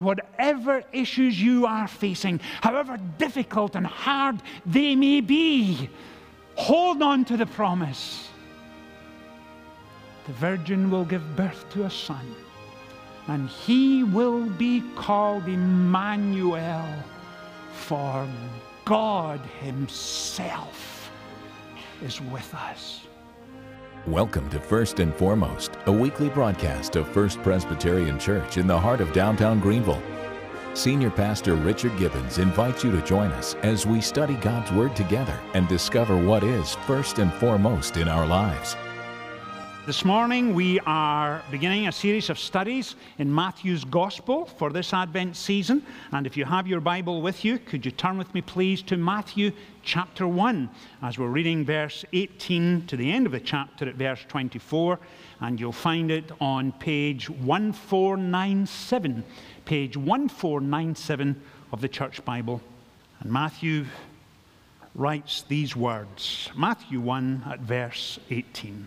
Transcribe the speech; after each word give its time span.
Whatever 0.00 0.82
issues 0.92 1.40
you 1.40 1.66
are 1.66 1.88
facing, 1.88 2.40
however 2.60 2.98
difficult 3.18 3.76
and 3.76 3.86
hard 3.86 4.42
they 4.66 4.94
may 4.96 5.20
be, 5.20 5.88
hold 6.56 7.02
on 7.02 7.24
to 7.26 7.36
the 7.36 7.46
promise. 7.46 8.28
The 10.26 10.32
virgin 10.32 10.90
will 10.90 11.04
give 11.04 11.36
birth 11.36 11.68
to 11.70 11.84
a 11.84 11.90
son, 11.90 12.34
and 13.28 13.48
he 13.48 14.04
will 14.04 14.48
be 14.50 14.82
called 14.96 15.46
Emmanuel, 15.48 16.88
for 17.72 18.28
God 18.84 19.40
Himself 19.60 21.10
is 22.02 22.20
with 22.20 22.54
us. 22.54 23.03
Welcome 24.08 24.50
to 24.50 24.60
First 24.60 25.00
and 25.00 25.14
Foremost, 25.14 25.78
a 25.86 25.92
weekly 25.92 26.28
broadcast 26.28 26.94
of 26.94 27.08
First 27.08 27.42
Presbyterian 27.42 28.18
Church 28.18 28.58
in 28.58 28.66
the 28.66 28.78
heart 28.78 29.00
of 29.00 29.14
downtown 29.14 29.60
Greenville. 29.60 30.02
Senior 30.74 31.08
Pastor 31.08 31.54
Richard 31.54 31.96
Gibbons 31.96 32.36
invites 32.36 32.84
you 32.84 32.90
to 32.90 33.00
join 33.00 33.30
us 33.32 33.54
as 33.62 33.86
we 33.86 34.02
study 34.02 34.34
God's 34.34 34.70
Word 34.72 34.94
together 34.94 35.40
and 35.54 35.66
discover 35.68 36.22
what 36.22 36.44
is 36.44 36.74
first 36.86 37.18
and 37.18 37.32
foremost 37.32 37.96
in 37.96 38.06
our 38.06 38.26
lives. 38.26 38.76
This 39.86 40.02
morning, 40.02 40.54
we 40.54 40.80
are 40.86 41.42
beginning 41.50 41.88
a 41.88 41.92
series 41.92 42.30
of 42.30 42.38
studies 42.38 42.96
in 43.18 43.34
Matthew's 43.34 43.84
Gospel 43.84 44.46
for 44.46 44.70
this 44.70 44.94
Advent 44.94 45.36
season. 45.36 45.84
And 46.10 46.26
if 46.26 46.38
you 46.38 46.46
have 46.46 46.66
your 46.66 46.80
Bible 46.80 47.20
with 47.20 47.44
you, 47.44 47.58
could 47.58 47.84
you 47.84 47.90
turn 47.90 48.16
with 48.16 48.32
me, 48.32 48.40
please, 48.40 48.80
to 48.84 48.96
Matthew 48.96 49.52
chapter 49.82 50.26
1 50.26 50.70
as 51.02 51.18
we're 51.18 51.28
reading 51.28 51.66
verse 51.66 52.02
18 52.14 52.86
to 52.86 52.96
the 52.96 53.12
end 53.12 53.26
of 53.26 53.32
the 53.32 53.40
chapter 53.40 53.86
at 53.86 53.96
verse 53.96 54.24
24. 54.26 54.98
And 55.40 55.60
you'll 55.60 55.70
find 55.70 56.10
it 56.10 56.32
on 56.40 56.72
page 56.72 57.28
1497, 57.28 59.22
page 59.66 59.98
1497 59.98 61.42
of 61.72 61.82
the 61.82 61.88
Church 61.90 62.24
Bible. 62.24 62.62
And 63.20 63.30
Matthew 63.30 63.84
writes 64.94 65.44
these 65.46 65.76
words 65.76 66.48
Matthew 66.56 67.00
1 67.00 67.42
at 67.50 67.60
verse 67.60 68.18
18. 68.30 68.86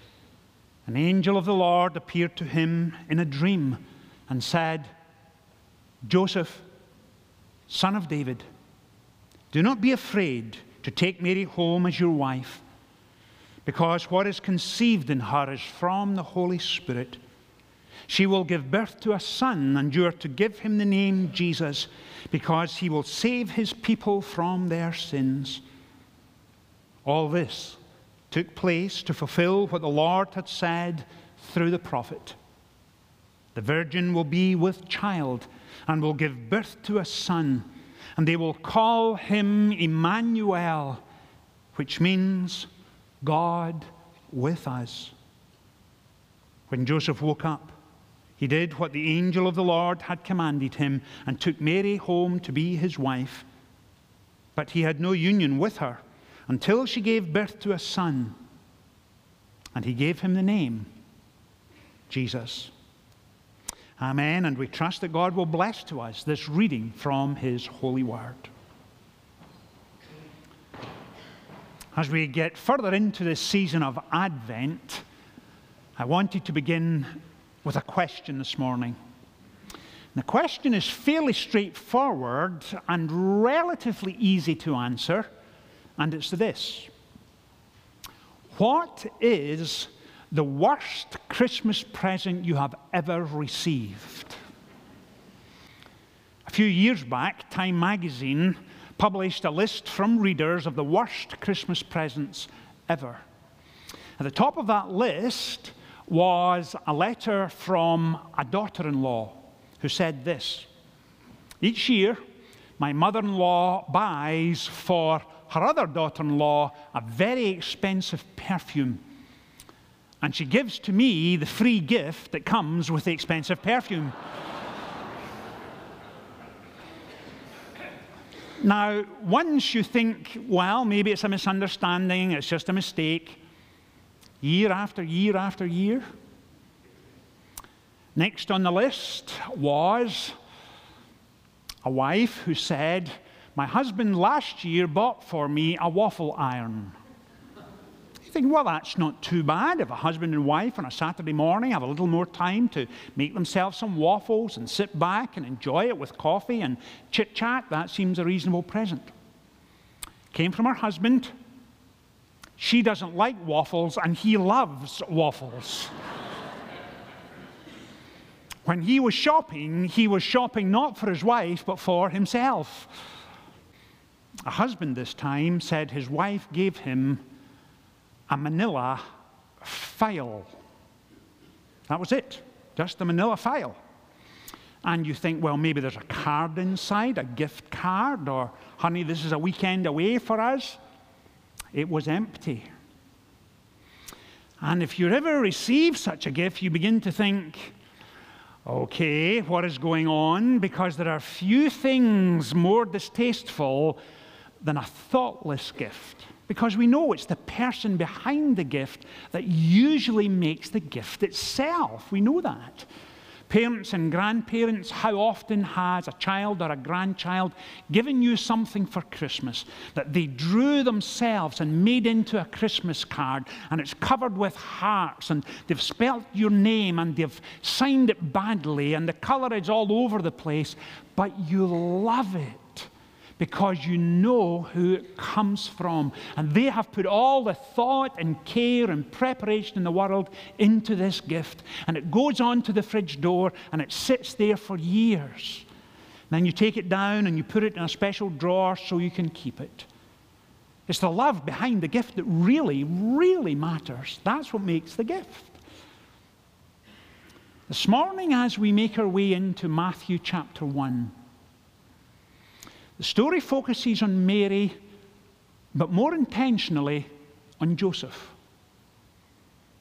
an 0.91 0.97
angel 0.97 1.37
of 1.37 1.45
the 1.45 1.53
Lord 1.53 1.95
appeared 1.95 2.35
to 2.35 2.43
him 2.43 2.93
in 3.09 3.17
a 3.17 3.23
dream 3.23 3.77
and 4.29 4.43
said, 4.43 4.89
Joseph, 6.05 6.61
son 7.65 7.95
of 7.95 8.09
David, 8.09 8.43
do 9.53 9.63
not 9.63 9.79
be 9.79 9.93
afraid 9.93 10.57
to 10.83 10.91
take 10.91 11.21
Mary 11.21 11.45
home 11.45 11.85
as 11.85 11.97
your 11.97 12.11
wife, 12.11 12.61
because 13.63 14.11
what 14.11 14.27
is 14.27 14.41
conceived 14.41 15.09
in 15.09 15.21
her 15.21 15.53
is 15.53 15.61
from 15.61 16.15
the 16.15 16.23
Holy 16.23 16.59
Spirit. 16.59 17.15
She 18.07 18.25
will 18.25 18.43
give 18.43 18.69
birth 18.69 18.99
to 18.99 19.13
a 19.13 19.19
son, 19.21 19.77
and 19.77 19.95
you 19.95 20.05
are 20.05 20.11
to 20.11 20.27
give 20.27 20.59
him 20.59 20.77
the 20.77 20.83
name 20.83 21.31
Jesus, 21.31 21.87
because 22.31 22.75
he 22.75 22.89
will 22.89 23.03
save 23.03 23.51
his 23.51 23.71
people 23.71 24.21
from 24.21 24.67
their 24.67 24.91
sins. 24.91 25.61
All 27.05 27.29
this 27.29 27.77
took 28.31 28.55
place 28.55 29.03
to 29.03 29.13
fulfill 29.13 29.67
what 29.67 29.81
the 29.81 29.89
Lord 29.89 30.29
had 30.33 30.47
said 30.47 31.05
through 31.37 31.69
the 31.69 31.79
prophet. 31.79 32.35
The 33.53 33.61
virgin 33.61 34.13
will 34.13 34.23
be 34.23 34.55
with 34.55 34.87
child 34.87 35.47
and 35.87 36.01
will 36.01 36.13
give 36.13 36.49
birth 36.49 36.77
to 36.83 36.99
a 36.99 37.05
son, 37.05 37.63
and 38.15 38.25
they 38.25 38.37
will 38.37 38.53
call 38.53 39.15
him 39.15 39.73
Emmanuel, 39.73 41.03
which 41.75 41.99
means 41.99 42.67
God 43.25 43.85
with 44.31 44.67
us. 44.67 45.11
When 46.69 46.85
Joseph 46.85 47.21
woke 47.21 47.43
up, 47.43 47.73
he 48.37 48.47
did 48.47 48.79
what 48.79 48.93
the 48.93 49.17
angel 49.17 49.45
of 49.45 49.55
the 49.55 49.63
Lord 49.63 50.03
had 50.03 50.23
commanded 50.23 50.75
him 50.75 51.01
and 51.27 51.39
took 51.39 51.59
Mary 51.59 51.97
home 51.97 52.39
to 52.39 52.51
be 52.53 52.77
his 52.77 52.97
wife. 52.97 53.43
But 54.55 54.71
he 54.71 54.81
had 54.81 55.01
no 55.01 55.11
union 55.11 55.59
with 55.59 55.77
her 55.77 55.99
until 56.47 56.85
she 56.85 57.01
gave 57.01 57.33
birth 57.33 57.59
to 57.59 57.71
a 57.71 57.79
son. 57.79 58.35
And 59.73 59.85
he 59.85 59.93
gave 59.93 60.19
him 60.19 60.33
the 60.33 60.41
name 60.41 60.85
Jesus. 62.09 62.71
Amen. 64.01 64.45
And 64.45 64.57
we 64.57 64.67
trust 64.67 65.01
that 65.01 65.13
God 65.13 65.35
will 65.35 65.45
bless 65.45 65.83
to 65.85 66.01
us 66.01 66.23
this 66.23 66.49
reading 66.49 66.91
from 66.95 67.35
his 67.35 67.65
holy 67.65 68.03
word. 68.03 68.35
As 71.95 72.09
we 72.09 72.25
get 72.27 72.57
further 72.57 72.93
into 72.93 73.23
this 73.23 73.39
season 73.39 73.83
of 73.83 73.99
Advent, 74.11 75.03
I 75.99 76.05
wanted 76.05 76.45
to 76.45 76.51
begin 76.51 77.05
with 77.63 77.75
a 77.75 77.81
question 77.81 78.37
this 78.37 78.57
morning. 78.57 78.95
The 80.15 80.23
question 80.23 80.73
is 80.73 80.89
fairly 80.89 81.33
straightforward 81.33 82.65
and 82.87 83.43
relatively 83.43 84.13
easy 84.19 84.55
to 84.55 84.75
answer 84.75 85.27
and 85.97 86.13
it's 86.13 86.31
this 86.31 86.87
What 88.57 89.05
is 89.19 89.87
the 90.31 90.43
worst 90.43 91.17
Christmas 91.29 91.83
present 91.83 92.45
you 92.45 92.55
have 92.55 92.75
ever 92.93 93.23
received? 93.23 94.35
A 96.47 96.51
few 96.51 96.65
years 96.65 97.03
back, 97.03 97.49
Time 97.49 97.79
magazine 97.79 98.57
published 98.97 99.45
a 99.45 99.51
list 99.51 99.89
from 99.89 100.19
readers 100.19 100.67
of 100.67 100.75
the 100.75 100.83
worst 100.83 101.39
Christmas 101.39 101.81
presents 101.81 102.47
ever. 102.89 103.17
At 104.19 104.25
the 104.25 104.31
top 104.31 104.57
of 104.57 104.67
that 104.67 104.91
list 104.91 105.71
was 106.07 106.75
a 106.85 106.93
letter 106.93 107.49
from 107.49 108.19
a 108.37 108.43
daughter 108.43 108.87
in 108.87 109.01
law 109.01 109.33
who 109.79 109.89
said 109.89 110.25
this 110.25 110.65
Each 111.61 111.89
year, 111.89 112.17
my 112.77 112.93
mother 112.93 113.19
in 113.19 113.33
law 113.33 113.89
buys 113.91 114.67
for 114.67 115.21
her 115.51 115.63
other 115.63 115.85
daughter 115.85 116.23
in 116.23 116.37
law 116.37 116.73
a 116.93 117.01
very 117.01 117.47
expensive 117.47 118.23
perfume. 118.37 118.99
And 120.21 120.33
she 120.33 120.45
gives 120.45 120.79
to 120.79 120.93
me 120.93 121.35
the 121.35 121.45
free 121.45 121.81
gift 121.81 122.31
that 122.31 122.45
comes 122.45 122.89
with 122.89 123.03
the 123.03 123.11
expensive 123.11 123.61
perfume. 123.61 124.13
now, 128.63 129.03
once 129.23 129.73
you 129.73 129.83
think, 129.83 130.37
well, 130.47 130.85
maybe 130.85 131.11
it's 131.11 131.25
a 131.25 131.29
misunderstanding, 131.29 132.31
it's 132.31 132.47
just 132.47 132.69
a 132.69 132.73
mistake, 132.73 133.37
year 134.39 134.71
after 134.71 135.03
year 135.03 135.35
after 135.35 135.65
year. 135.65 136.01
Next 138.15 138.51
on 138.51 138.63
the 138.63 138.71
list 138.71 139.33
was 139.57 140.31
a 141.83 141.89
wife 141.89 142.37
who 142.45 142.53
said, 142.53 143.11
my 143.55 143.65
husband 143.65 144.17
last 144.17 144.63
year 144.63 144.87
bought 144.87 145.23
for 145.23 145.47
me 145.47 145.77
a 145.79 145.89
waffle 145.89 146.33
iron. 146.37 146.91
You 148.23 148.31
think, 148.31 148.53
well, 148.53 148.63
that's 148.63 148.97
not 148.97 149.21
too 149.21 149.43
bad 149.43 149.81
if 149.81 149.89
a 149.89 149.95
husband 149.95 150.33
and 150.33 150.45
wife 150.45 150.79
on 150.79 150.85
a 150.85 150.91
Saturday 150.91 151.33
morning 151.33 151.71
have 151.71 151.81
a 151.81 151.85
little 151.85 152.07
more 152.07 152.25
time 152.25 152.69
to 152.69 152.87
make 153.17 153.33
themselves 153.33 153.77
some 153.77 153.97
waffles 153.97 154.55
and 154.55 154.69
sit 154.69 154.97
back 154.97 155.35
and 155.35 155.45
enjoy 155.45 155.87
it 155.87 155.97
with 155.97 156.17
coffee 156.17 156.61
and 156.61 156.77
chit 157.11 157.35
chat. 157.35 157.65
That 157.69 157.89
seems 157.89 158.19
a 158.19 158.23
reasonable 158.23 158.63
present. 158.63 159.01
Came 160.31 160.53
from 160.53 160.63
her 160.63 160.73
husband. 160.73 161.27
She 162.55 162.81
doesn't 162.81 163.17
like 163.17 163.35
waffles, 163.45 163.97
and 164.01 164.15
he 164.15 164.37
loves 164.37 165.01
waffles. 165.09 165.89
when 168.63 168.81
he 168.81 169.01
was 169.01 169.13
shopping, 169.13 169.85
he 169.85 170.07
was 170.07 170.23
shopping 170.23 170.71
not 170.71 170.97
for 170.97 171.09
his 171.09 171.21
wife, 171.21 171.65
but 171.65 171.79
for 171.79 172.09
himself 172.09 172.87
a 174.45 174.49
husband 174.49 174.95
this 174.95 175.13
time 175.13 175.61
said 175.61 175.91
his 175.91 176.09
wife 176.09 176.47
gave 176.51 176.77
him 176.77 177.19
a 178.29 178.37
manila 178.37 178.99
file. 179.63 180.45
That 181.87 181.99
was 181.99 182.11
it, 182.11 182.41
just 182.75 183.01
a 183.01 183.05
manila 183.05 183.37
file. 183.37 183.75
And 184.83 185.05
you 185.05 185.13
think, 185.13 185.43
well, 185.43 185.57
maybe 185.57 185.79
there's 185.79 185.97
a 185.97 186.01
card 186.01 186.57
inside, 186.57 187.19
a 187.19 187.23
gift 187.23 187.69
card, 187.69 188.27
or 188.27 188.49
honey, 188.77 189.03
this 189.03 189.23
is 189.23 189.31
a 189.31 189.37
weekend 189.37 189.85
away 189.85 190.17
for 190.17 190.39
us. 190.41 190.77
It 191.71 191.87
was 191.87 192.07
empty. 192.07 192.63
And 194.59 194.81
if 194.81 194.97
you 194.97 195.09
ever 195.09 195.39
receive 195.39 195.97
such 195.97 196.25
a 196.25 196.31
gift, 196.31 196.61
you 196.61 196.71
begin 196.71 196.99
to 197.01 197.11
think, 197.11 197.57
Okay, 198.67 199.41
what 199.41 199.65
is 199.65 199.79
going 199.79 200.07
on? 200.07 200.59
Because 200.59 200.95
there 200.95 201.09
are 201.09 201.19
few 201.19 201.67
things 201.67 202.53
more 202.53 202.85
distasteful 202.85 203.97
than 204.63 204.77
a 204.77 204.85
thoughtless 204.85 205.71
gift. 205.71 206.25
Because 206.47 206.75
we 206.75 206.87
know 206.87 207.13
it's 207.13 207.25
the 207.25 207.37
person 207.37 207.97
behind 207.97 208.57
the 208.57 208.63
gift 208.63 209.05
that 209.31 209.45
usually 209.45 210.27
makes 210.27 210.69
the 210.69 210.79
gift 210.79 211.23
itself. 211.23 212.11
We 212.11 212.21
know 212.21 212.41
that. 212.41 212.85
Parents 213.47 213.91
and 213.91 214.09
grandparents, 214.09 214.89
how 214.89 215.15
often 215.15 215.61
has 215.61 216.07
a 216.07 216.13
child 216.13 216.61
or 216.61 216.71
a 216.71 216.77
grandchild 216.77 217.51
given 217.91 218.21
you 218.21 218.37
something 218.37 218.85
for 218.85 219.01
Christmas 219.01 219.65
that 219.93 220.13
they 220.13 220.27
drew 220.27 220.83
themselves 220.83 221.59
and 221.59 221.83
made 221.83 222.07
into 222.07 222.39
a 222.39 222.45
Christmas 222.45 223.03
card 223.03 223.43
and 223.69 223.81
it's 223.81 223.93
covered 223.93 224.37
with 224.37 224.55
hearts 224.55 225.31
and 225.31 225.45
they've 225.67 225.81
spelt 225.81 226.23
your 226.33 226.49
name 226.49 226.97
and 226.97 227.13
they've 227.13 227.41
signed 227.61 228.09
it 228.09 228.31
badly 228.31 228.93
and 228.93 229.05
the 229.05 229.13
colour 229.13 229.53
is 229.53 229.69
all 229.69 229.91
over 229.91 230.21
the 230.21 230.31
place, 230.31 230.77
but 231.17 231.37
you 231.37 231.65
love 231.65 232.33
it 232.37 232.60
because 233.41 233.87
you 233.87 233.97
know 233.97 234.61
who 234.61 234.93
it 234.93 235.17
comes 235.17 235.65
from. 235.67 236.11
And 236.37 236.53
they 236.53 236.65
have 236.65 236.91
put 236.91 237.07
all 237.07 237.43
the 237.43 237.55
thought 237.55 238.13
and 238.19 238.35
care 238.45 238.91
and 238.91 239.11
preparation 239.11 239.77
in 239.77 239.83
the 239.83 239.91
world 239.91 240.29
into 240.59 240.95
this 240.95 241.21
gift. 241.21 241.63
And 241.87 241.97
it 241.97 242.11
goes 242.11 242.39
on 242.39 242.61
to 242.61 242.71
the 242.71 242.83
fridge 242.83 243.19
door 243.19 243.51
and 243.71 243.81
it 243.81 243.91
sits 243.91 244.35
there 244.35 244.57
for 244.57 244.77
years. 244.77 245.65
then 246.29 246.45
you 246.45 246.51
take 246.51 246.77
it 246.77 246.87
down 246.87 247.25
and 247.25 247.35
you 247.35 247.43
put 247.43 247.63
it 247.63 247.75
in 247.75 247.81
a 247.81 247.89
special 247.89 248.29
drawer 248.29 248.75
so 248.75 248.99
you 248.99 249.09
can 249.09 249.27
keep 249.27 249.59
it. 249.59 249.85
It's 250.87 250.99
the 250.99 251.09
love 251.09 251.43
behind 251.43 251.81
the 251.81 251.87
gift 251.87 252.17
that 252.17 252.25
really, 252.25 252.83
really 252.83 253.55
matters. 253.55 254.19
That's 254.23 254.53
what 254.53 254.61
makes 254.61 254.93
the 254.93 255.03
gift. 255.03 255.49
This 257.67 257.87
morning, 257.87 258.33
as 258.33 258.59
we 258.59 258.71
make 258.71 258.99
our 258.99 259.07
way 259.07 259.33
into 259.33 259.67
Matthew 259.67 260.19
chapter 260.19 260.63
1, 260.63 261.11
the 263.01 263.05
story 263.05 263.39
focuses 263.39 264.03
on 264.03 264.27
Mary, 264.27 264.71
but 265.73 265.91
more 265.91 266.13
intentionally 266.13 267.07
on 267.59 267.75
Joseph. 267.75 268.29